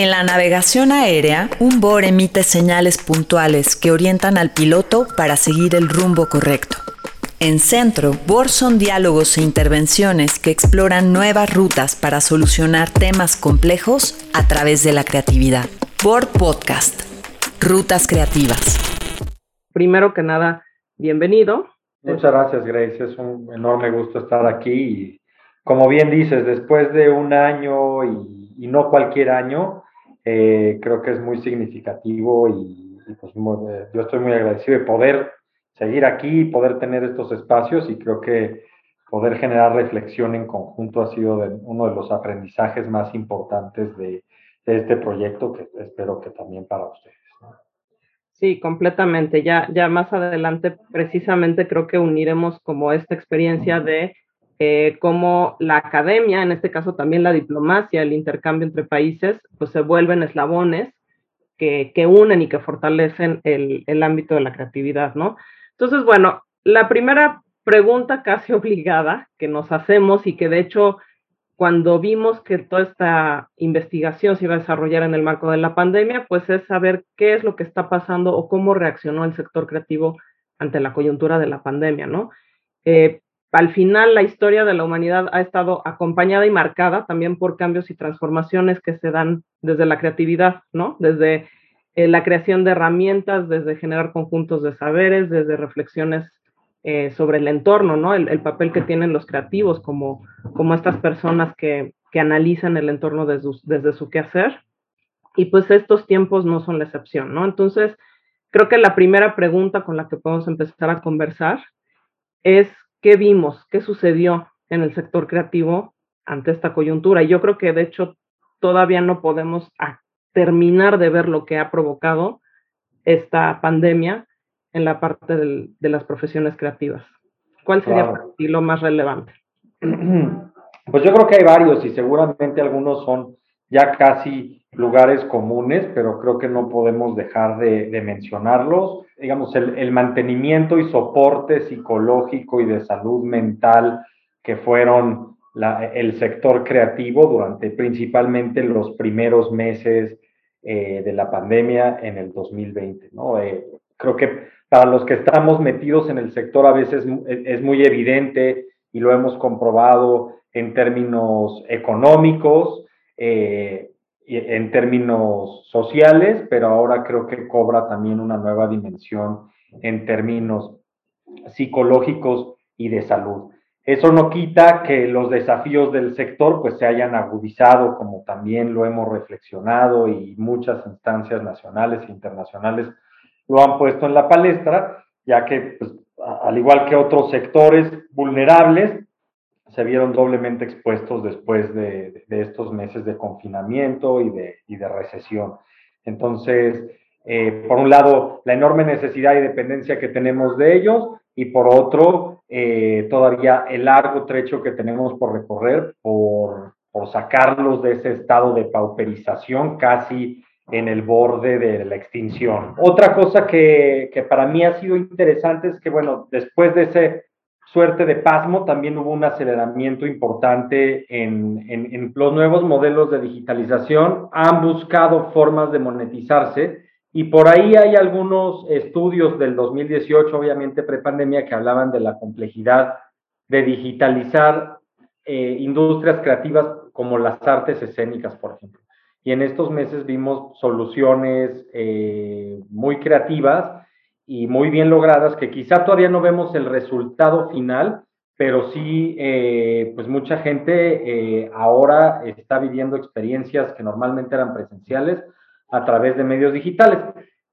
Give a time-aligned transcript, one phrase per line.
[0.00, 5.74] En la navegación aérea, un BOR emite señales puntuales que orientan al piloto para seguir
[5.74, 6.76] el rumbo correcto.
[7.40, 14.14] En Centro, BOR son diálogos e intervenciones que exploran nuevas rutas para solucionar temas complejos
[14.34, 15.64] a través de la creatividad.
[16.04, 17.02] BOR Podcast.
[17.60, 18.78] Rutas Creativas.
[19.72, 20.62] Primero que nada,
[20.96, 21.66] bienvenido.
[22.04, 23.02] Muchas gracias, Grace.
[23.02, 24.70] Es un enorme gusto estar aquí.
[24.70, 25.20] Y
[25.64, 29.82] como bien dices, después de un año y, y no cualquier año,
[30.30, 35.32] eh, creo que es muy significativo y, pues eh, yo estoy muy agradecido de poder
[35.78, 38.64] seguir aquí poder tener estos espacios y creo que
[39.10, 44.22] poder generar reflexión en conjunto ha sido uno de los aprendizajes más importantes de,
[44.66, 47.16] este proyecto que espero que también para ustedes.
[48.32, 49.42] Sí, completamente.
[49.42, 54.14] Ya, ya más adelante, precisamente creo que uniremos como esta experiencia de
[54.58, 59.70] eh, cómo la academia, en este caso también la diplomacia, el intercambio entre países, pues
[59.70, 60.92] se vuelven eslabones
[61.56, 65.36] que, que unen y que fortalecen el, el, ámbito de la creatividad, ¿no?
[65.72, 70.98] Entonces, bueno, la primera pregunta casi obligada que nos hacemos y que de hecho
[71.58, 75.74] cuando vimos que toda esta investigación se iba a desarrollar en el marco de la
[75.74, 79.66] pandemia, pues es saber qué es lo que está pasando o cómo reaccionó el sector
[79.66, 80.16] creativo
[80.60, 82.30] ante la coyuntura de la pandemia, ¿no?
[82.84, 87.56] Eh, al final la historia de la humanidad ha estado acompañada y marcada también por
[87.56, 90.96] cambios y transformaciones que se dan desde la creatividad, ¿no?
[90.98, 91.48] Desde
[91.94, 96.30] eh, la creación de herramientas, desde generar conjuntos de saberes, desde reflexiones
[96.84, 98.14] eh, sobre el entorno, ¿no?
[98.14, 103.26] El, papel que tienen los creativos como, como estas personas que, que analizan el entorno
[103.26, 104.60] desde, desde su quehacer.
[105.36, 107.44] Y pues estos tiempos no son la excepción, ¿no?
[107.44, 107.96] Entonces,
[108.50, 111.64] creo que la primera pregunta con la que podemos empezar a conversar
[112.42, 117.22] es qué vimos, qué sucedió en el sector creativo ante esta coyuntura.
[117.22, 118.16] Y yo creo que de hecho
[118.60, 119.70] todavía no podemos
[120.32, 122.40] terminar de ver lo que ha provocado
[123.04, 124.26] esta pandemia
[124.72, 127.04] en la parte del, de las profesiones creativas.
[127.64, 129.32] ¿Cuál sería para ti lo más relevante?
[130.90, 133.36] Pues yo creo que hay varios y seguramente algunos son
[133.68, 139.04] ya casi lugares comunes, pero creo que no podemos dejar de, mencionarlos.
[139.18, 144.04] Digamos, el, mantenimiento y soporte psicológico y de salud mental
[144.42, 145.36] que fueron
[145.94, 150.18] el sector creativo durante principalmente los primeros meses
[150.62, 153.08] eh, de la pandemia en el 2020.
[153.12, 153.40] ¿no?
[153.40, 157.82] Eh, creo que para los que estamos metidos en el sector a veces es muy
[157.82, 162.84] evidente y lo hemos comprobado en términos económicos,
[163.16, 163.90] eh,
[164.36, 169.48] en términos sociales, pero ahora creo que cobra también una nueva dimensión
[169.82, 170.76] en términos
[171.54, 173.50] psicológicos y de salud.
[173.84, 178.84] Eso no quita que los desafíos del sector pues se hayan agudizado, como también lo
[178.84, 182.86] hemos reflexionado y muchas instancias nacionales e internacionales
[183.48, 185.90] lo han puesto en la palestra, ya que pues,
[186.42, 189.07] al igual que otros sectores vulnerables,
[189.78, 195.54] se vieron doblemente expuestos después de, estos meses de confinamiento y de, recesión.
[196.04, 196.90] Entonces,
[197.24, 201.72] eh, por un lado, la enorme necesidad y dependencia que tenemos de ellos y por
[201.72, 208.14] otro, eh, todavía el largo trecho que tenemos por recorrer por, por sacarlos de ese
[208.14, 212.74] estado de pauperización casi en el borde de la extinción.
[212.78, 217.27] Otra cosa que, que para mí ha sido interesante es que, bueno, después de ese
[217.72, 224.28] suerte de pasmo, también hubo un aceleramiento importante en, los nuevos modelos de digitalización.
[224.32, 231.44] Han buscado formas de monetizarse y por ahí hay algunos estudios del 2018, obviamente prepandemia,
[231.44, 232.94] que hablaban de la complejidad
[233.48, 234.78] de digitalizar
[235.24, 238.80] eh, industrias creativas como las artes escénicas, por ejemplo.
[239.24, 243.86] Y en estos meses vimos soluciones eh, muy creativas
[244.28, 248.02] y muy bien logradas, que quizá todavía no vemos el resultado final,
[248.36, 255.24] pero sí, eh, pues mucha gente eh, ahora está viviendo experiencias que normalmente eran presenciales
[255.70, 256.98] a través de medios digitales.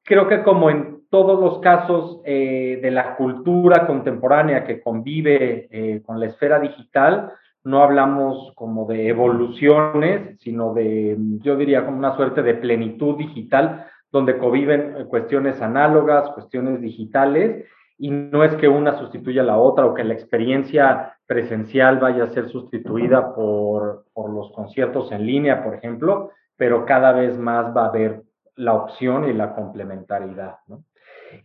[0.04, 6.20] Creo que como en todos los casos eh, de la cultura contemporánea que convive con
[6.20, 7.32] la esfera digital,
[7.64, 13.88] no hablamos como de evoluciones, sino de, yo diría, como una suerte de plenitud digital,
[14.12, 17.66] donde conviven eh, cuestiones análogas, cuestiones digitales,
[17.98, 22.26] y no es que una sustituya a la otra o que la experiencia presencial vaya
[22.26, 27.76] a ser sustituida por, por los conciertos en línea, por ejemplo, pero cada vez más
[27.76, 28.24] va a haber
[28.56, 30.58] la opción y la complementariedad.
[30.68, 30.84] ¿no?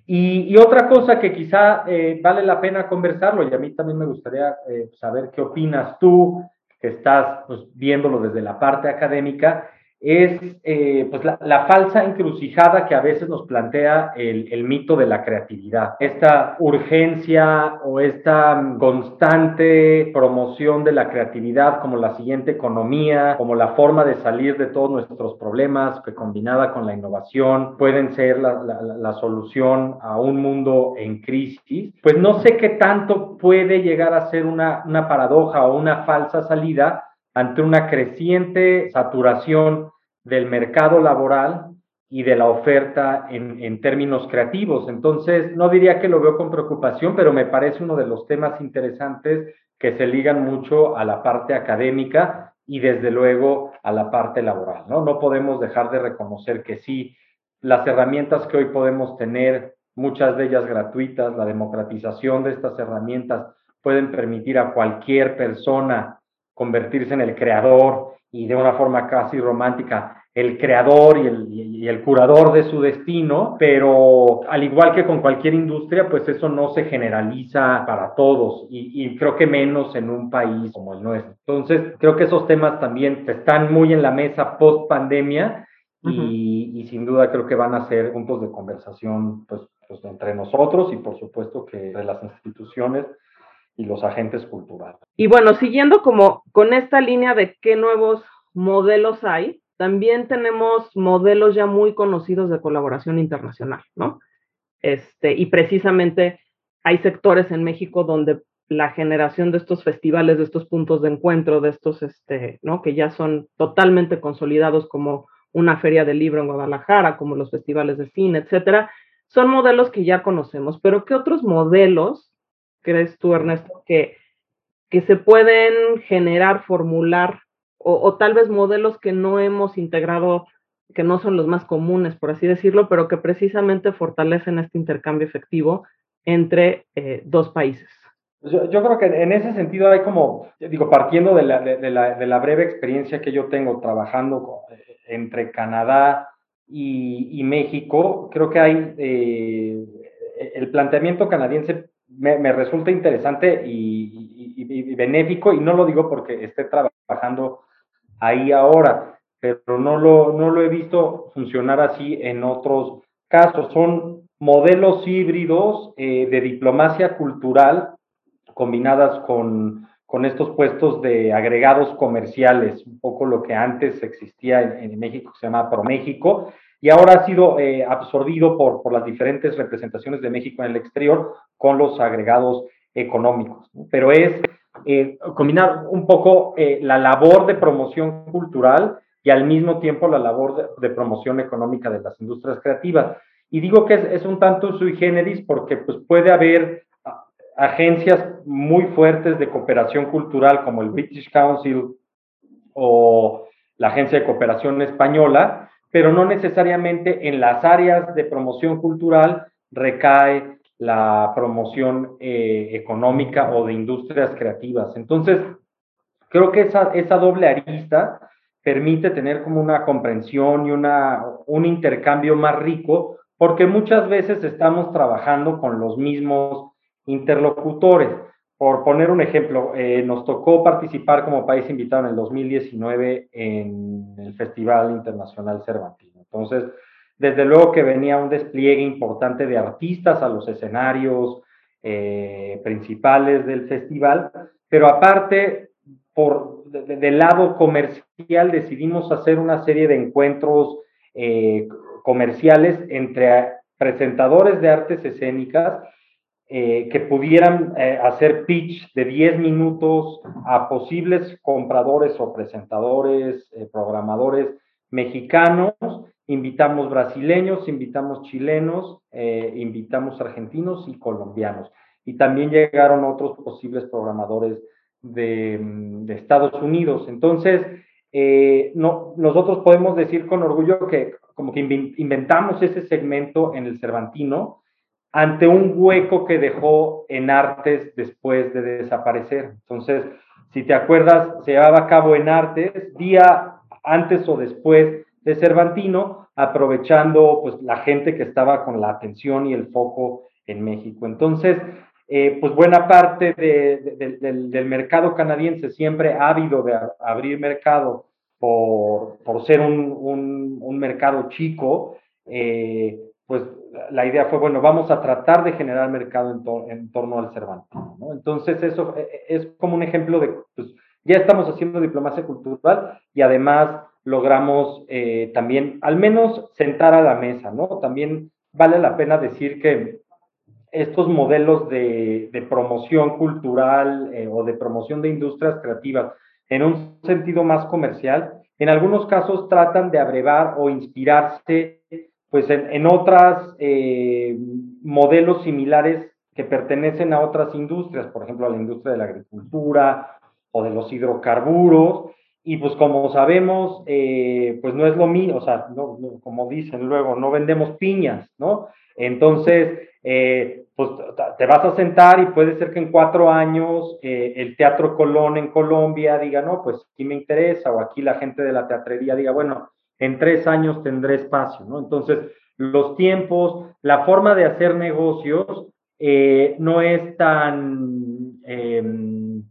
[0.06, 3.98] Y, y, otra cosa que quizá eh, vale la pena conversarlo, y a mí también
[3.98, 6.42] me gustaría eh, saber qué opinas tú,
[6.80, 9.70] que estás pues, viéndolo desde la parte académica,
[10.00, 15.06] es eh, pues la, falsa encrucijada que a veces nos plantea el, el, mito de
[15.06, 15.96] la creatividad.
[16.00, 23.68] Esta urgencia o esta constante promoción de la creatividad como la siguiente economía, como la
[23.68, 28.62] forma de salir de todos nuestros problemas, que combinada con la innovación pueden ser la,
[28.62, 34.14] la, la solución a un mundo en crisis, pues no sé qué tanto puede llegar
[34.14, 39.90] a ser una, una paradoja o una falsa salida ante una creciente saturación
[40.24, 41.70] del mercado laboral
[42.08, 44.88] y de la oferta en, términos creativos.
[44.88, 48.60] Entonces, no diría que lo veo con preocupación, pero me parece uno de los temas
[48.60, 54.42] interesantes que se ligan mucho a la parte académica y desde luego a la parte
[54.42, 54.84] laboral.
[54.88, 57.16] No, no podemos dejar de reconocer que sí,
[57.60, 63.54] las herramientas que hoy podemos tener, muchas de ellas gratuitas, la democratización de estas herramientas
[63.82, 66.19] pueden permitir a cualquier persona
[66.60, 71.88] convertirse en el creador y de una forma casi romántica, el creador y el, y
[71.88, 76.68] el, curador de su destino, pero al igual que con cualquier industria, pues eso no
[76.74, 81.32] se generaliza para todos y, y, creo que menos en un país como el nuestro.
[81.46, 85.66] Entonces, creo que esos temas también están muy en la mesa post pandemia
[86.02, 90.34] y, y, sin duda creo que van a ser puntos de conversación pues, pues entre
[90.34, 93.06] nosotros y por supuesto que de las instituciones
[93.80, 95.00] y los agentes culturales.
[95.16, 98.22] Y bueno, siguiendo como con esta línea de qué nuevos
[98.52, 104.20] modelos hay, también tenemos modelos ya muy conocidos de colaboración internacional, ¿no?
[104.82, 106.40] Este, y precisamente
[106.84, 111.62] hay sectores en México donde la generación de estos festivales, de estos puntos de encuentro,
[111.62, 112.82] de estos, este, ¿no?
[112.82, 117.96] Que ya son totalmente consolidados como una feria del libro en Guadalajara, como los festivales
[117.96, 118.90] de cine, etcétera,
[119.28, 122.29] son modelos que ya conocemos, pero ¿qué otros modelos
[122.82, 124.16] crees tú, Ernesto, que,
[124.88, 127.40] que se pueden generar, formular,
[127.82, 130.46] o, tal vez modelos que no hemos integrado,
[130.94, 135.26] que no son los más comunes, por así decirlo, pero que precisamente fortalecen este intercambio
[135.26, 135.86] efectivo
[136.26, 137.88] entre eh, dos países?
[138.42, 142.14] Yo, yo, creo que en ese sentido hay como, digo, partiendo de la, de, la,
[142.14, 146.28] de la breve experiencia que yo tengo trabajando eh, entre Canadá
[146.66, 149.84] y, y, México, creo que hay eh,
[150.54, 151.90] el planteamiento canadiense
[152.20, 157.60] me, resulta interesante y, benéfico, y no lo digo porque esté trabajando
[158.20, 163.72] ahí ahora, pero no lo, no lo he visto funcionar así en otros casos.
[163.72, 167.94] Son modelos híbridos eh, de diplomacia cultural
[168.52, 174.92] combinadas con, con, estos puestos de agregados comerciales, un poco lo que antes existía en,
[174.92, 179.56] en México, se llama ProMéxico, y ahora ha sido eh, absorbido por, por las diferentes
[179.56, 183.70] representaciones de México en el exterior con los agregados económicos.
[183.90, 184.40] Pero es
[184.86, 190.18] eh, combinar un poco eh, la labor de promoción cultural y al mismo tiempo la
[190.18, 193.16] labor de, promoción económica de las industrias creativas.
[193.50, 196.84] Y digo que es, es, un tanto sui generis porque pues, puede haber
[197.56, 201.96] agencias muy fuertes de cooperación cultural como el British Council
[202.72, 203.46] o
[203.76, 210.58] la Agencia de Cooperación Española, pero no necesariamente en las áreas de promoción cultural recae
[210.78, 214.96] la promoción eh, económica o de industrias creativas.
[214.96, 215.38] Entonces,
[216.28, 218.30] creo que esa, esa doble arista
[218.62, 224.92] permite tener como una comprensión y una, un intercambio más rico, porque muchas veces estamos
[224.92, 226.72] trabajando con los mismos
[227.06, 228.10] interlocutores.
[228.60, 234.14] Por poner un ejemplo, eh, nos tocó participar como país invitado en el 2019 en
[234.18, 236.20] el Festival Internacional Cervantino.
[236.20, 236.64] Entonces,
[237.16, 241.40] desde luego que venía un despliegue importante de artistas a los escenarios
[241.82, 244.30] eh, principales del festival,
[244.68, 245.70] pero aparte,
[246.12, 250.80] por del lado comercial, decidimos hacer una serie de encuentros
[251.14, 251.66] eh,
[252.02, 255.82] comerciales entre presentadores de artes escénicas
[256.52, 263.68] eh, que pudieran eh, hacer pitch de 10 minutos a posibles compradores o presentadores, eh,
[263.72, 264.48] programadores
[264.90, 265.74] mexicanos.
[266.26, 271.70] Invitamos brasileños, invitamos chilenos, invitamos argentinos y colombianos.
[272.04, 274.58] Y también llegaron otros posibles programadores
[275.02, 277.06] de, mm, de Estados Unidos.
[277.08, 277.64] Entonces,
[278.74, 284.60] no, nosotros podemos decir con orgullo que como que inventamos ese segmento en el Cervantino,
[285.12, 289.52] ante un hueco que dejó en Artes después de desaparecer.
[289.62, 290.04] Entonces,
[290.52, 296.28] si te acuerdas, se llevaba a cabo en Artes día antes o después de Cervantino,
[296.36, 301.06] aprovechando pues la gente que estaba con la atención y el foco en México.
[301.06, 301.58] Entonces,
[302.08, 308.06] eh, pues buena parte del, mercado canadiense siempre ha de abrir mercado
[308.38, 313.42] por, por ser un, un, mercado chico, eh, pues
[313.90, 316.30] la idea fue, bueno, vamos a tratar de generar mercado
[316.68, 318.12] en, torno al Cervantino, ¿no?
[318.12, 320.74] Entonces eso e, e, es como un ejemplo de, pues
[321.04, 327.14] ya estamos haciendo diplomacia cultural y además logramos eh, también al menos sentar a la
[327.14, 327.78] mesa, ¿no?
[327.80, 330.00] También vale la pena decir que
[330.72, 336.12] estos modelos de, promoción cultural eh, o de promoción de industrias creativas
[336.48, 341.79] en un sentido más comercial, en algunos casos tratan de abrevar o inspirarse
[342.30, 344.38] pues en, otros eh,
[344.82, 350.18] modelos similares que pertenecen a otras industrias, por ejemplo, a la industria de la agricultura
[350.52, 352.12] o de los hidrocarburos,
[352.44, 356.88] y pues como sabemos, eh, pues no es lo mío, o sea, no, como dicen
[356.88, 358.68] luego, no vendemos piñas, ¿no?
[358.96, 360.90] Entonces, eh, pues
[361.36, 365.48] te vas a sentar y puede ser que en cuatro años el Teatro Colón en
[365.48, 369.32] Colombia diga, no, pues sí me interesa, o aquí la gente de la teatrería diga,
[369.32, 369.68] bueno,
[370.00, 371.78] en tres años tendré espacio, ¿no?
[371.78, 372.18] Entonces,
[372.56, 375.68] los tiempos, la forma de hacer negocios
[376.58, 379.42] no es tan em,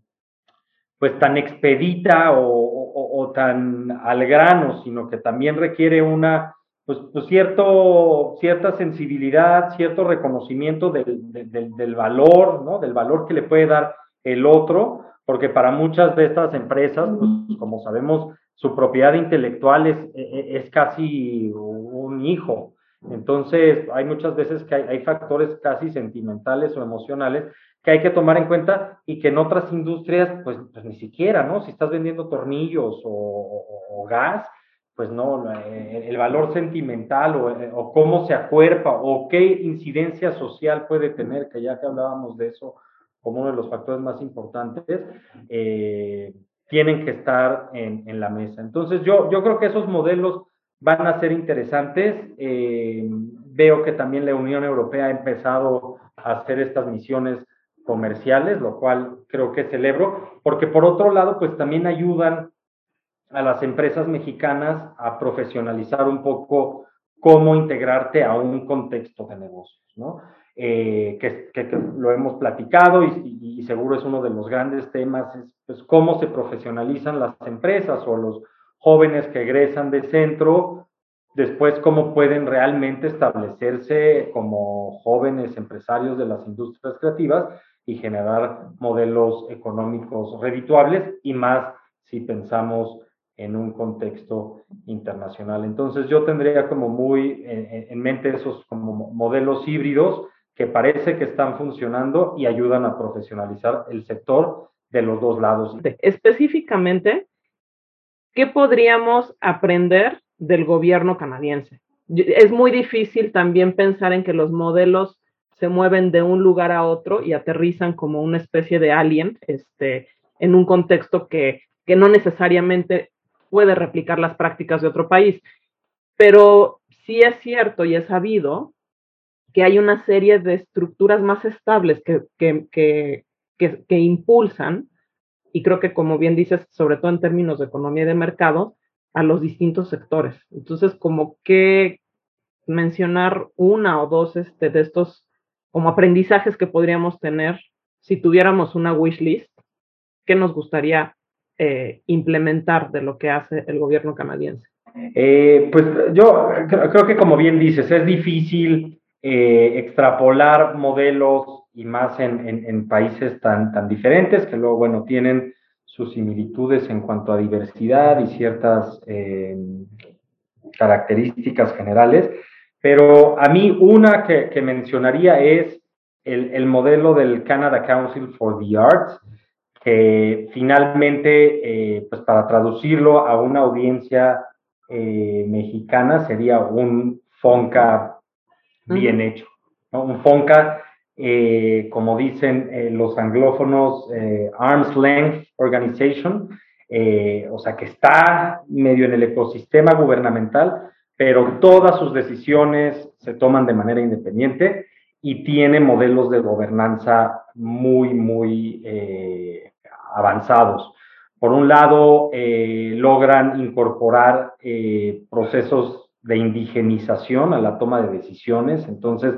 [1.00, 8.36] pues tan expedita o, tan al grano, sino que también requiere una, pues, pues cierto,
[8.40, 12.80] cierta sensibilidad, cierto reconocimiento del, del, valor, ¿no?
[12.80, 17.58] Del valor que le puede dar el otro, porque para muchas de estas empresas, pues
[17.60, 22.74] como sabemos, su propiedad intelectual es, e, e, es casi un hijo.
[23.10, 27.46] Entonces, hay muchas veces que hay, hay factores casi sentimentales o emocionales
[27.82, 31.44] que hay que tomar en cuenta y que en otras industrias, pues, pues ni siquiera,
[31.44, 31.64] ¿no?
[31.64, 34.46] Si estás vendiendo tornillos o, gas,
[34.94, 40.88] pues no, eh, el, valor sentimental eh, o, cómo se acuerpa o qué incidencia social
[40.88, 42.76] puede tener, que ya que hablábamos de eso
[43.22, 45.06] como uno de los factores más importantes,
[45.48, 46.34] eh,
[46.70, 48.62] tienen que estar en, la mesa.
[48.62, 50.44] Entonces yo, yo creo que esos modelos
[50.80, 52.16] van a ser interesantes.
[52.38, 57.46] veo que también la Unión Europea ha empezado a hacer estas misiones
[57.84, 62.52] comerciales, lo cual creo que celebro, porque por otro lado, pues también ayudan
[63.32, 66.86] a las empresas mexicanas a profesionalizar un poco
[67.20, 70.22] cómo integrarte a un contexto de negocios, ¿no?
[70.62, 75.84] Eh, que, lo hemos platicado y, seguro es uno de los grandes temas, es pues,
[75.84, 78.44] cómo se profesionalizan las empresas o los
[78.78, 80.90] jóvenes que egresan de centro,
[81.34, 87.46] después cómo pueden realmente establecerse como jóvenes empresarios de las industrias creativas
[87.86, 91.74] y generar modelos económicos redituables y más
[92.04, 93.00] si pensamos
[93.38, 95.64] en un contexto internacional.
[95.64, 100.28] Entonces yo tendría como muy en, mente esos como modelos híbridos
[100.60, 105.78] que parece que están funcionando y ayudan a profesionalizar el sector de los dos lados.
[106.00, 107.28] Específicamente,
[108.34, 111.80] ¿qué podríamos aprender del gobierno canadiense?
[112.10, 115.22] Es muy difícil también pensar en que los modelos
[115.54, 120.10] se mueven de un lugar a otro y aterrizan como una especie de alien este,
[120.40, 123.12] en un contexto que, que no necesariamente
[123.50, 125.42] puede replicar las prácticas de otro país.
[126.18, 128.74] Pero sí es cierto y es sabido
[129.54, 133.26] que hay una serie de estructuras más estables que, que, que,
[133.58, 134.90] que, impulsan,
[135.52, 138.76] y creo que como bien dices, sobre todo en términos de economía y de mercado,
[139.14, 140.36] a los distintos sectores.
[140.52, 142.00] Entonces, como que
[142.68, 145.26] mencionar una o dos este, de estos
[145.72, 147.60] como aprendizajes que podríamos tener
[148.00, 149.50] si tuviéramos una wish list,
[150.26, 151.16] ¿qué nos gustaría
[151.58, 154.68] eh, implementar de lo que hace el gobierno canadiense?
[155.16, 162.20] Eh, pues yo creo que como bien dices, es difícil eh, extrapolar modelos y más
[162.20, 165.54] en, países tan, diferentes que luego, bueno, tienen
[165.86, 169.02] sus similitudes en cuanto a diversidad y ciertas
[170.78, 172.30] características generales.
[172.82, 175.82] Pero a mí una que, mencionaría es
[176.24, 179.20] el, modelo del Canada Council for the Arts,
[179.84, 184.46] que finalmente, eh, pues para traducirlo a una audiencia
[184.88, 188.19] eh, mexicana, sería un FONCA
[188.90, 189.46] bien hecho.
[189.92, 190.82] Un FONCA,
[191.16, 194.10] eh, como dicen los anglófonos,
[194.58, 196.50] Arm's Length Organization,
[197.52, 203.66] o sea, que está medio en el ecosistema gubernamental, pero todas sus decisiones se toman
[203.66, 204.86] de manera independiente
[205.22, 209.74] y tiene modelos de gobernanza muy, muy eh,
[210.16, 210.94] avanzados.
[211.40, 218.88] Por un lado, eh, logran incorporar eh, procesos de indigenización a la toma de decisiones,
[218.88, 219.36] entonces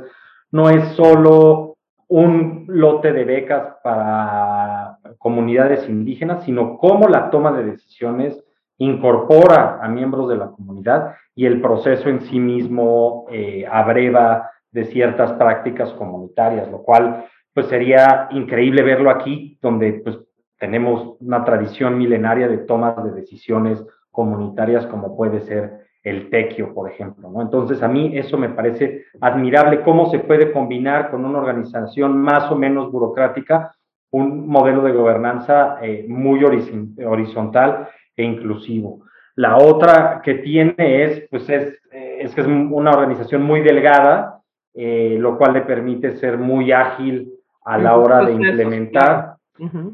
[0.51, 7.63] no es solo un lote de becas para comunidades indígenas, sino cómo la toma de
[7.63, 8.43] decisiones
[8.77, 14.85] incorpora a miembros de la comunidad y el proceso en sí mismo eh, abreva de
[14.85, 20.17] ciertas prácticas comunitarias, lo cual pues sería increíble verlo aquí, donde pues
[20.57, 26.89] tenemos una tradición milenaria de tomas de decisiones comunitarias como puede ser el tequio, por
[26.89, 27.29] ejemplo.
[27.29, 27.41] ¿no?
[27.41, 32.51] Entonces, a mí eso me parece admirable, cómo se puede combinar con una organización más
[32.51, 33.75] o menos burocrática
[34.11, 39.05] un modelo de gobernanza eh, muy horizontal e inclusivo.
[39.35, 44.41] La otra que tiene es, pues es, es que es una organización muy delgada,
[44.73, 49.35] eh, lo cual le permite ser muy ágil a la hora de implementar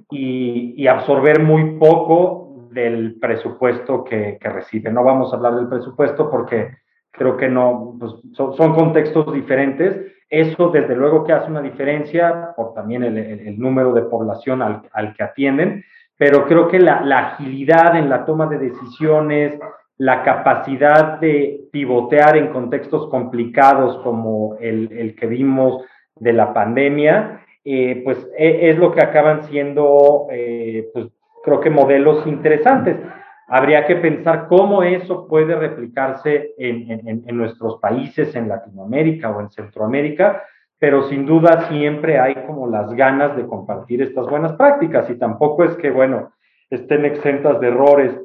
[0.10, 4.92] y, y, absorber muy poco del presupuesto que, que, recibe.
[4.92, 6.78] No vamos a hablar del presupuesto porque
[7.12, 10.14] creo que no, pues son, contextos diferentes.
[10.30, 15.16] Eso desde luego que hace una diferencia por también el número de población al, al,
[15.16, 15.86] que atienden,
[16.18, 19.58] pero creo que la, la agilidad en la toma de decisiones,
[19.98, 25.84] la capacidad de pivotear en contextos complicados como el, el que vimos
[26.16, 31.08] de la pandemia, eh, pues e, es lo que acaban siendo, eh, pues
[31.48, 32.98] creo que modelos interesantes.
[33.48, 39.40] Habría que pensar cómo eso puede replicarse en, en, en, nuestros países, en Latinoamérica o
[39.40, 40.44] en Centroamérica,
[40.78, 45.64] pero sin duda siempre hay como las ganas de compartir estas buenas prácticas y tampoco
[45.64, 46.34] es que, bueno,
[46.70, 48.20] estén exentas de errores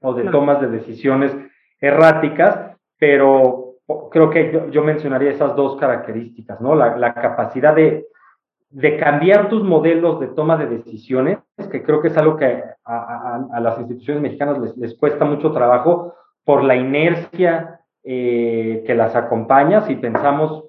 [0.00, 1.36] o de tomas de decisiones
[1.80, 3.72] erráticas, pero
[4.12, 6.76] creo que yo, mencionaría esas dos características, ¿no?
[6.76, 8.06] La, la capacidad de
[8.76, 11.38] de cambiar tus modelos de toma de decisiones,
[11.72, 16.12] que creo que es algo que a, las instituciones mexicanas les, les, cuesta mucho trabajo
[16.44, 19.80] por la inercia eh, que las acompaña.
[19.80, 20.66] Si pensamos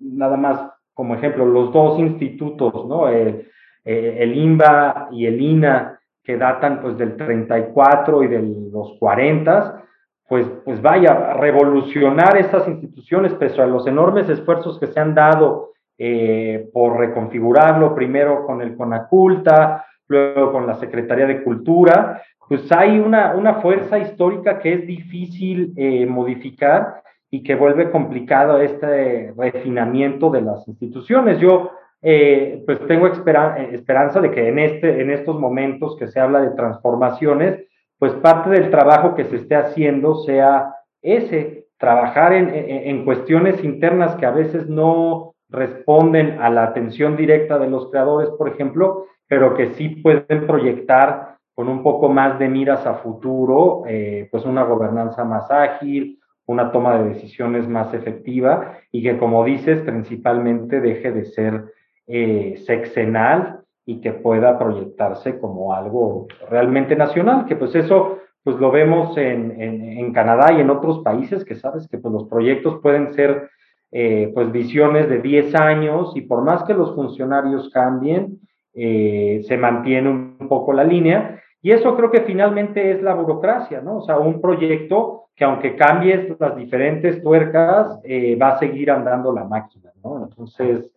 [0.00, 3.08] nada más como ejemplo, los dos institutos, ¿no?
[3.08, 3.46] El,
[3.84, 9.84] eh, INBA y el INA, que datan pues del 34 y de los 40,
[10.28, 15.69] pues, pues vaya, revolucionar estas instituciones, pese a los enormes esfuerzos que se han dado
[16.02, 22.98] eh, por reconfigurarlo, primero con el CONACULTA, luego con la Secretaría de Cultura, pues hay
[22.98, 30.30] una, una fuerza histórica que es difícil eh, modificar y que vuelve complicado este refinamiento
[30.30, 31.38] de las instituciones.
[31.38, 36.18] Yo eh, pues tengo esperan esperanza de que en, este, en estos momentos que se
[36.18, 37.60] habla de transformaciones,
[37.98, 43.62] pues parte del trabajo que se esté haciendo sea ese, trabajar en, en, en cuestiones
[43.62, 49.06] internas que a veces no responden a la atención directa de los creadores, por ejemplo,
[49.28, 54.44] pero que sí pueden proyectar con un poco más de miras a futuro, eh, pues
[54.44, 60.80] una gobernanza más ágil, una toma de decisiones más efectiva y que, como dices, principalmente
[60.80, 61.64] deje de ser
[62.06, 68.70] eh, sexenal y que pueda proyectarse como algo realmente nacional, que pues eso pues lo
[68.70, 72.80] vemos en, en, en Canadá y en otros países que sabes que pues los proyectos
[72.80, 73.50] pueden ser
[73.92, 78.38] eh, pues visiones de 10 años y por más que los funcionarios cambien,
[78.72, 81.42] eh, se mantiene un poco la línea.
[81.60, 83.98] Y eso creo que finalmente es la burocracia, ¿no?
[83.98, 89.32] O sea, un proyecto que aunque cambies las diferentes tuercas, eh, va a seguir andando
[89.32, 90.22] la máquina, ¿no?
[90.22, 90.92] Entonces,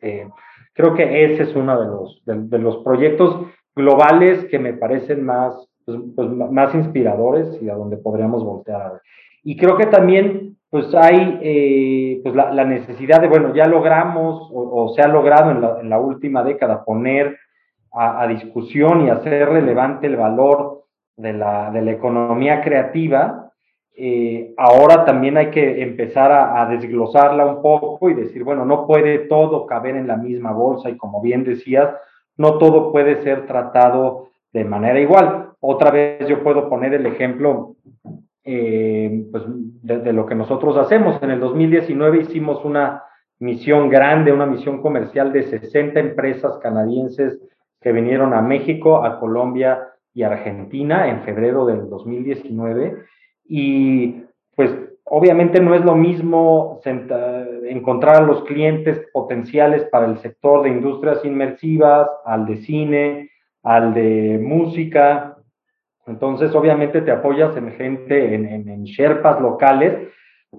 [0.74, 5.68] creo que ese es uno de los, de, los proyectos globales que me parecen más,
[5.86, 9.02] pues, pues, más inspiradores y a donde podríamos voltear a ver.
[9.44, 14.92] Y creo que también pues hay eh, pues la, necesidad de, bueno, ya logramos o,
[14.96, 17.38] se ha logrado en la, última década poner
[17.92, 23.52] a, discusión y hacer relevante el valor de la, de la economía creativa.
[23.96, 29.20] Eh, ahora también hay que empezar a, desglosarla un poco y decir, bueno, no puede
[29.20, 31.90] todo caber en la misma bolsa y como bien decías,
[32.36, 35.52] no todo puede ser tratado de manera igual.
[35.60, 37.76] Otra vez yo puedo poner el ejemplo
[38.44, 41.22] eh, pues, de, de, lo que nosotros hacemos.
[41.22, 43.04] En el 2019 hicimos una
[43.40, 47.40] misión grande, una misión comercial de 60 empresas canadienses
[47.82, 52.98] que vinieron a México, a Colombia y Argentina en febrero del 2019.
[53.46, 54.24] Y
[54.56, 54.72] pues
[55.04, 56.80] obviamente no es lo mismo
[57.66, 63.30] encontrar a los clientes potenciales para el sector de industrias inmersivas, al de cine,
[63.64, 65.38] al de música,
[66.06, 70.10] entonces, obviamente te apoyas en gente, en, en, en, Sherpas locales,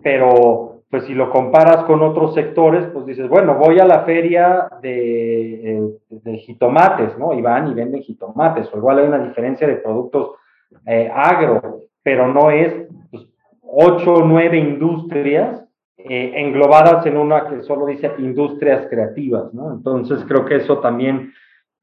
[0.02, 4.68] pero pues si lo comparas con otros sectores, pues dices, bueno, voy a la feria
[4.80, 7.34] de, eh, de jitomates, ¿no?
[7.34, 10.36] Y van y venden jitomates, o igual hay una diferencia de productos
[10.86, 13.26] eh, agro, pero no es pues,
[13.62, 15.64] ocho o nueve industrias
[15.96, 19.72] eh, englobadas en una que solo dice industrias creativas, ¿no?
[19.72, 21.32] Entonces creo que eso también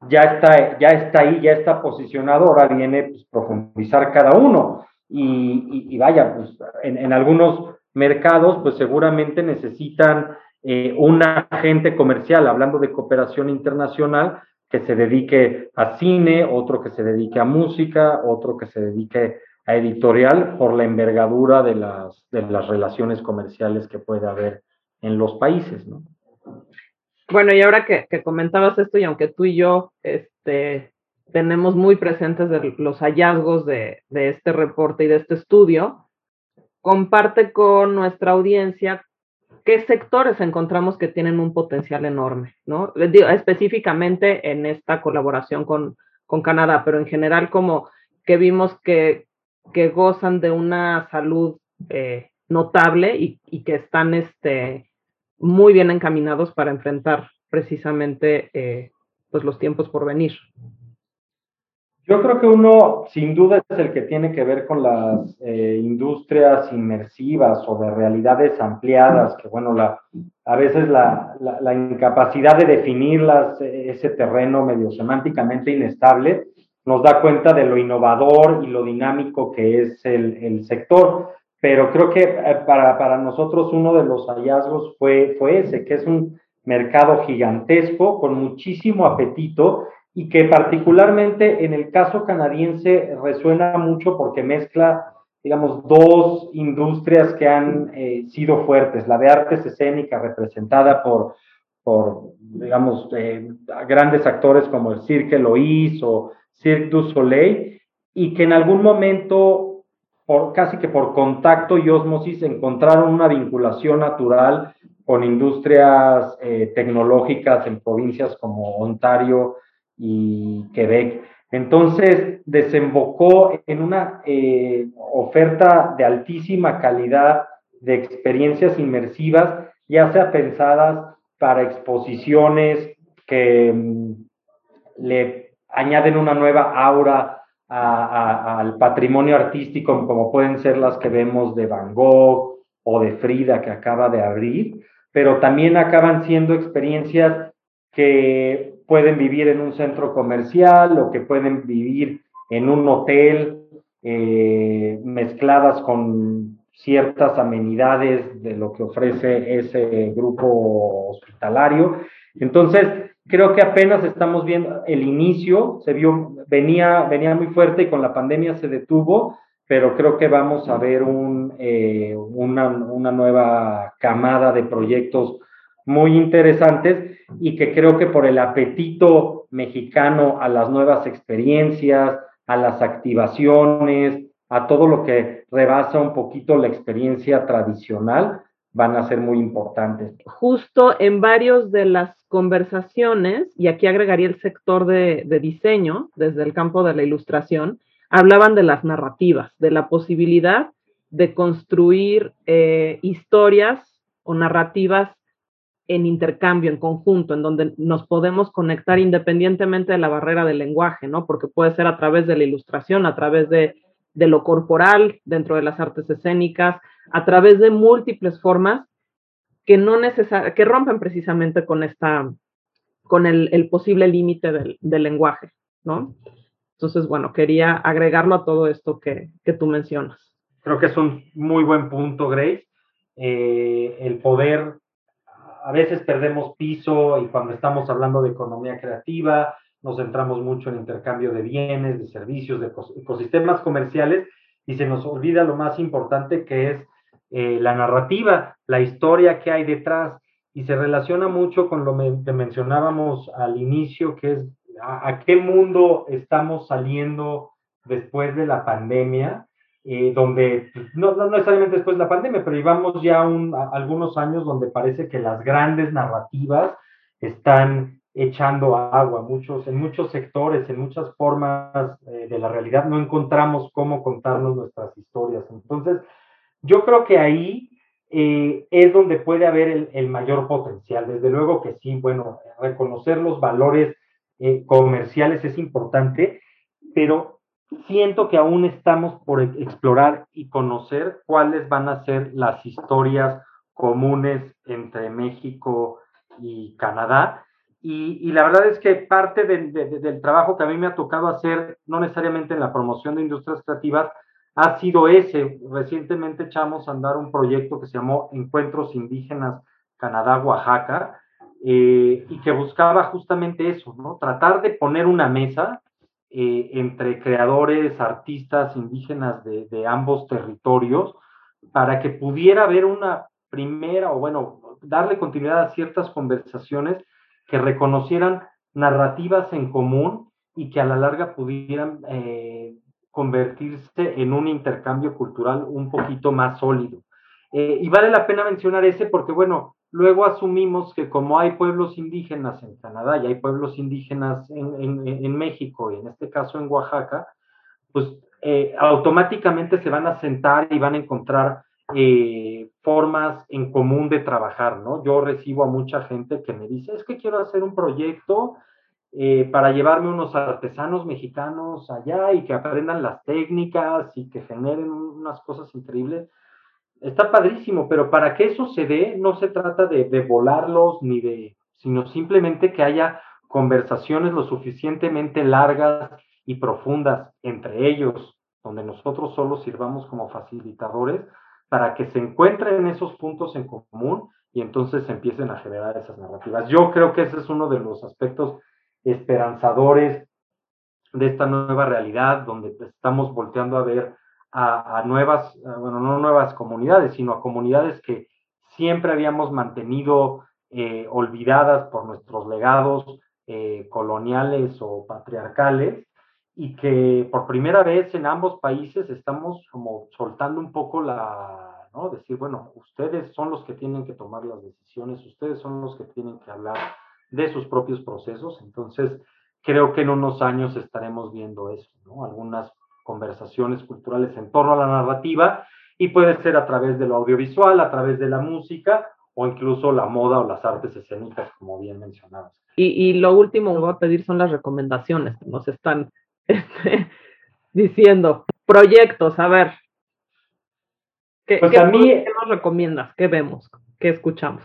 [0.09, 4.85] ya está, ya está ahí, ya está posicionado, ahora viene pues, profundizar cada uno.
[5.09, 12.91] y, vaya, pues en, algunos mercados pues seguramente necesitan eh, un agente comercial, hablando de
[12.91, 18.67] cooperación internacional, que se dedique a cine, otro que se dedique a música, otro que
[18.67, 24.27] se dedique a editorial por la envergadura de las, de las relaciones comerciales que puede
[24.27, 24.63] haber
[25.01, 26.03] en los países, ¿no?
[27.31, 30.91] Bueno, y ahora que, comentabas esto, y aunque tú y yo este,
[31.31, 36.09] tenemos muy presentes los hallazgos de, de este reporte y de este estudio,
[36.81, 39.05] comparte con nuestra audiencia
[39.63, 42.93] qué sectores encontramos que tienen un potencial enorme, ¿no?
[42.95, 47.89] específicamente en esta colaboración con, con Canadá, pero en general como
[48.25, 49.27] que vimos que,
[49.73, 51.57] que gozan de una salud
[51.89, 54.90] eh, notable y, y, que están este,
[55.41, 58.91] muy bien encaminados para enfrentar precisamente eh,
[59.29, 60.33] pues los tiempos por venir.
[62.03, 65.79] Yo creo que uno, sin duda, es el que tiene que ver con las eh,
[65.81, 69.99] industrias inmersivas o de realidades ampliadas, que bueno, la,
[70.45, 76.47] a veces la, la, incapacidad de definirlas, eh, ese terreno medio semánticamente inestable,
[76.85, 81.29] nos da cuenta de lo innovador y lo dinámico que es el, el sector
[81.61, 85.93] pero creo que eh, para, para, nosotros uno de los hallazgos fue, fue ese, que
[85.93, 93.77] es un mercado gigantesco con muchísimo apetito y que particularmente en el caso canadiense resuena
[93.77, 100.21] mucho porque mezcla, digamos, dos industrias que han eh, sido fuertes, la de artes escénicas
[100.21, 101.35] representada por,
[101.83, 103.51] por digamos, eh,
[103.87, 107.79] grandes actores como el Cirque Lois o Cirque du Soleil,
[108.13, 109.70] y que en algún momento
[110.53, 114.73] casi que por contacto y osmosis encontraron una vinculación natural
[115.05, 119.57] con industrias eh, tecnológicas en provincias como Ontario
[119.97, 121.21] y Quebec.
[121.51, 127.45] Entonces desembocó en una eh, oferta de altísima calidad
[127.81, 134.13] de experiencias inmersivas, ya sea pensadas para exposiciones que mm,
[134.99, 137.40] le añaden una nueva aura
[137.71, 143.61] al patrimonio artístico, como pueden ser las que vemos de Van Gogh o de Frida
[143.61, 144.81] que acaba de abrir,
[145.13, 147.51] pero también acaban siendo experiencias
[147.93, 153.59] que pueden vivir en un centro comercial o que pueden vivir en un hotel,
[154.03, 161.99] eh, mezcladas con ciertas amenidades de lo que ofrece ese grupo hospitalario.
[162.35, 167.89] Entonces, creo que apenas estamos viendo el inicio, se vio, venía, venía muy fuerte y
[167.89, 171.03] con la pandemia se detuvo, pero creo que vamos a ver
[171.59, 175.39] eh, una, una nueva camada de proyectos
[175.85, 182.57] muy interesantes y que creo que por el apetito mexicano a las nuevas experiencias, a
[182.57, 188.41] las activaciones, a todo lo que rebasa un poquito la experiencia tradicional,
[188.73, 190.13] van a ser muy importantes.
[190.25, 196.53] Justo en varios de las conversaciones, y aquí agregaría el sector de, diseño, desde el
[196.53, 197.79] campo de la ilustración,
[198.09, 200.71] hablaban de las narrativas, de la posibilidad
[201.09, 205.11] de construir eh, historias o narrativas
[205.87, 211.07] en intercambio, en conjunto, en donde nos podemos conectar independientemente de la barrera del lenguaje,
[211.07, 211.25] ¿no?
[211.25, 213.75] Porque puede ser a través de la ilustración, a través de,
[214.13, 218.87] de lo corporal dentro de las artes escénicas, a través de múltiples formas
[219.65, 219.97] que no
[220.55, 222.31] que rompen precisamente con esta,
[223.03, 225.51] con el, posible límite del, lenguaje,
[225.83, 226.15] ¿no?
[226.73, 230.19] Entonces, bueno, quería agregarlo a todo esto que, tú mencionas.
[230.61, 232.67] Creo que es un muy buen punto, Grace.
[233.15, 234.77] Eh, el poder,
[235.63, 240.77] a veces perdemos piso y cuando estamos hablando de economía creativa, nos centramos mucho en
[240.77, 244.27] intercambio de bienes, de servicios, de ecosistemas comerciales
[244.65, 246.87] y se nos olvida lo más importante que es
[247.31, 250.21] eh, la narrativa, la historia que hay detrás,
[250.53, 254.49] y se relaciona mucho con lo que mencionábamos al inicio, que es
[254.81, 257.51] a, qué mundo estamos saliendo
[257.85, 259.45] después de la pandemia,
[259.83, 264.45] eh, donde no, no, necesariamente después de la pandemia, pero llevamos ya un, algunos años
[264.45, 266.73] donde parece que las grandes narrativas
[267.21, 272.99] están echando agua, muchos, en muchos sectores, en muchas formas eh, de la realidad, no
[272.99, 275.45] encontramos cómo contarnos nuestras historias.
[275.49, 276.01] Entonces,
[276.61, 277.69] yo creo que ahí
[278.09, 281.07] eh, es donde puede haber el, mayor potencial.
[281.07, 283.95] Desde luego que sí, bueno, reconocer los valores
[284.39, 286.41] eh, comerciales es importante,
[286.93, 287.39] pero
[287.87, 293.41] siento que aún estamos por explorar y conocer cuáles van a ser las historias
[293.73, 295.99] comunes entre México
[296.39, 297.45] y Canadá.
[297.83, 301.79] Y, la verdad es que parte del trabajo que a mí me ha tocado hacer,
[301.87, 304.11] no necesariamente en la promoción de industrias creativas,
[304.55, 305.59] ha sido ese.
[305.69, 309.63] Recientemente echamos a andar un proyecto que se llamó Encuentros Indígenas
[309.97, 311.19] Canadá-Oaxaca
[311.63, 314.17] eh, y que buscaba justamente eso, ¿no?
[314.19, 315.81] Tratar de poner una mesa
[316.29, 321.15] eh, entre creadores, artistas indígenas de, de, ambos territorios
[321.71, 327.03] para que pudiera haber una primera, o bueno, darle continuidad a ciertas conversaciones
[327.51, 332.75] que reconocieran narrativas en común y que a la larga pudieran eh,
[333.11, 337.01] convertirse en un intercambio cultural un poquito más sólido.
[337.51, 341.97] Eh, y vale la pena mencionar ese porque, bueno, luego asumimos que como hay pueblos
[341.97, 347.27] indígenas en Canadá y hay pueblos indígenas en, México y en este caso en Oaxaca,
[347.91, 348.07] pues
[348.41, 351.63] eh, automáticamente se van a sentar y van a encontrar
[351.95, 355.03] eh, formas en común de trabajar, ¿no?
[355.03, 358.55] Yo recibo a mucha gente que me dice, es que quiero hacer un proyecto
[359.13, 364.89] eh, para llevarme unos artesanos mexicanos allá y que aprendan las técnicas y que generen
[364.89, 366.29] unas cosas increíbles.
[367.01, 371.19] Está padrísimo, pero para que eso se dé, no se trata de, de volarlos ni
[371.19, 376.11] de, sino simplemente que haya conversaciones lo suficientemente largas
[376.45, 381.21] y profundas entre ellos, donde nosotros solo sirvamos como facilitadores
[381.71, 386.67] para que se encuentren esos puntos en común y entonces empiecen a generar esas narrativas.
[386.67, 388.59] Yo creo que ese es uno de los aspectos
[389.05, 390.27] esperanzadores
[391.13, 394.17] de esta nueva realidad, donde estamos volteando a ver
[394.51, 398.27] a, nuevas, bueno, no nuevas comunidades, sino a comunidades que
[398.75, 403.05] siempre habíamos mantenido eh, olvidadas por nuestros legados
[403.47, 406.05] eh, coloniales o patriarcales,
[406.61, 412.09] y que por primera vez en ambos países estamos como soltando un poco la, ¿no?
[412.09, 416.03] Decir, bueno, ustedes son los que tienen que tomar las decisiones, ustedes son los que
[416.03, 416.77] tienen que hablar
[417.31, 418.59] de sus propios procesos.
[418.61, 419.11] Entonces,
[419.63, 422.25] creo que en unos años estaremos viendo eso, ¿no?
[422.25, 422.71] Algunas
[423.03, 425.65] conversaciones culturales en torno a la narrativa
[425.97, 429.91] y puede ser a través de lo audiovisual, a través de la música o incluso
[429.91, 432.53] la moda o las artes escénicas, como bien mencionabas.
[432.75, 436.11] Y, y lo último que voy a pedir son las recomendaciones que nos están
[436.47, 437.09] este,
[437.73, 439.71] diciendo, proyectos, a ver.
[441.45, 443.13] ¿Qué, pues a mí, nos recomiendas?
[443.15, 443.69] ¿Qué vemos?
[443.99, 444.63] ¿Qué escuchamos?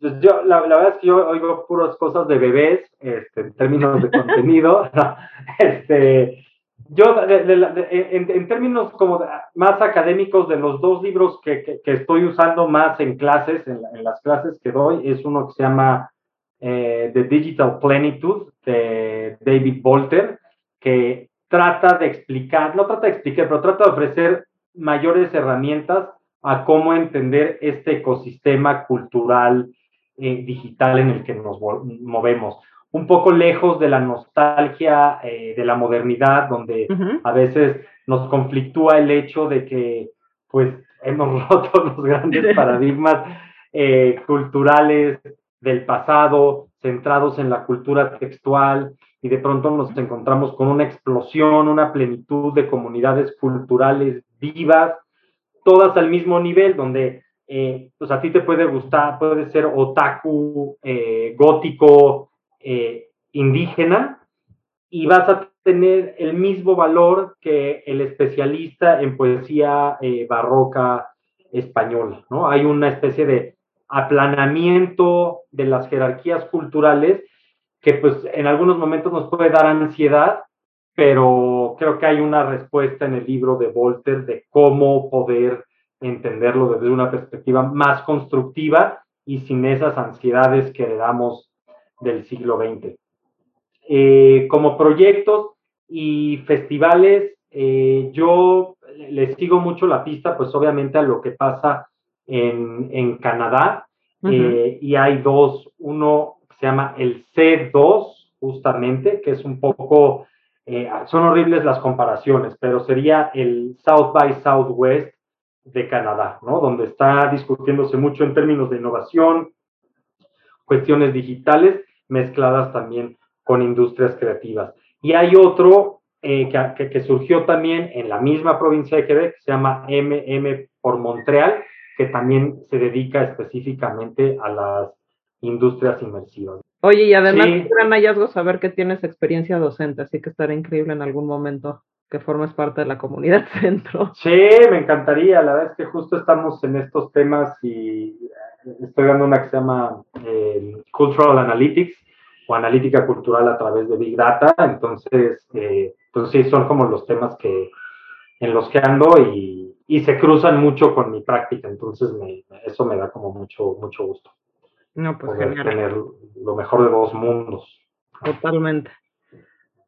[0.00, 4.02] Pues yo, la, verdad es que yo oigo puras cosas de bebés, este, en términos
[4.02, 4.90] de contenido.
[5.58, 6.44] este,
[6.88, 12.98] yo, en, términos como más académicos, de los dos libros que, que, estoy usando más
[13.00, 16.11] en clases, en, en, las clases que doy, es uno que se llama
[16.64, 20.38] eh, The Digital Plenitude de David Bolter,
[20.78, 26.64] que trata de explicar, no trata de explicar, pero trata de ofrecer mayores herramientas a
[26.64, 29.70] cómo entender este ecosistema cultural
[30.16, 32.58] eh, digital en el que nos movemos.
[32.92, 36.86] Un poco lejos de la nostalgia eh, de la modernidad, donde
[37.24, 40.10] a veces nos conflictúa el hecho de que
[40.48, 40.72] pues
[41.02, 43.16] hemos roto los grandes paradigmas
[44.26, 45.18] culturales
[45.62, 51.68] del pasado, centrados en la cultura textual, y de pronto nos encontramos con una explosión,
[51.68, 54.94] una plenitud de comunidades culturales vivas,
[55.64, 60.76] todas al mismo nivel, donde eh, pues a ti te puede gustar, puede ser otaku,
[60.82, 64.18] eh, gótico, eh, indígena,
[64.90, 69.96] y vas a tener el mismo valor que el especialista en poesía
[70.28, 71.12] barroca
[71.52, 72.48] española, ¿no?
[72.48, 73.56] Hay una especie de
[73.92, 77.22] aplanamiento de las jerarquías culturales
[77.82, 80.44] que pues en algunos momentos nos puede dar ansiedad,
[80.94, 85.64] pero creo que hay una respuesta en el libro de Volter de cómo poder
[86.00, 91.50] entenderlo desde una perspectiva más constructiva y sin esas ansiedades que heredamos
[92.00, 92.96] del siglo XX.
[93.88, 95.50] Eh, como proyectos
[95.86, 98.76] y festivales, eh, yo
[99.10, 101.88] les sigo mucho la pista, pues obviamente a lo que pasa
[102.26, 103.86] en, Canadá
[104.24, 110.26] eh, y hay dos, uno se llama el C2 justamente, que es un poco,
[110.66, 115.14] eh, son horribles las comparaciones, pero sería el South by Southwest
[115.64, 116.60] de Canadá, ¿no?
[116.60, 119.52] Donde está discutiéndose mucho en términos de innovación,
[120.64, 124.74] cuestiones digitales mezcladas también con industrias creativas.
[125.00, 129.42] Y hay otro eh, que, que, surgió también en la misma provincia de Quebec, que
[129.42, 131.64] se llama MM por Montreal,
[131.96, 134.90] que también se dedica específicamente a las
[135.40, 136.60] industrias inmersivas.
[136.80, 140.92] Oye, y además es gran hallazgo saber que tienes experiencia docente, así que estará increíble
[140.92, 144.12] en algún momento que formes parte de la comunidad centro.
[144.14, 144.38] Sí,
[144.70, 145.42] me encantaría.
[145.42, 148.18] La verdad es que justo estamos en estos temas y
[148.80, 151.96] estoy dando una que se llama eh, Cultural Analytics
[152.48, 154.54] o analítica cultural a través de Big Data.
[154.58, 157.70] Entonces, eh, pues sí, son como los temas que,
[158.40, 162.10] en los que ando y, se cruzan mucho con mi práctica, entonces
[162.64, 164.30] eso me da como mucho, mucho gusto.
[164.94, 165.94] No, pues poder tener
[166.42, 167.80] lo mejor de dos mundos.
[168.24, 168.90] Totalmente.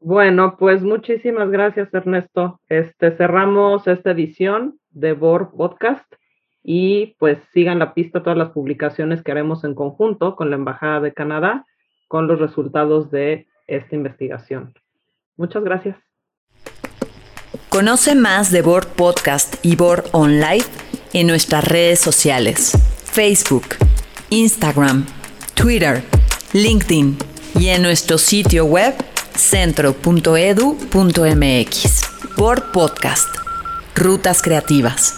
[0.00, 2.60] Bueno, pues muchísimas gracias, Ernesto.
[2.68, 6.04] Este cerramos esta edición de BOR Podcast
[6.62, 11.00] y pues sigan la pista todas las publicaciones que haremos en conjunto con la Embajada
[11.00, 11.64] de Canadá
[12.08, 14.74] con los resultados de esta investigación.
[15.36, 16.13] Muchas gracias.
[17.74, 20.64] Conoce más de BOR Podcast y BOR Online
[21.12, 22.70] en nuestras redes sociales,
[23.04, 23.64] Facebook,
[24.30, 25.04] Instagram,
[25.54, 26.04] Twitter,
[26.52, 27.18] LinkedIn
[27.58, 28.94] y en nuestro sitio web
[29.36, 29.94] centro.edu.mx.
[32.36, 33.28] BOR Podcast.
[33.96, 35.14] Rutas Creativas.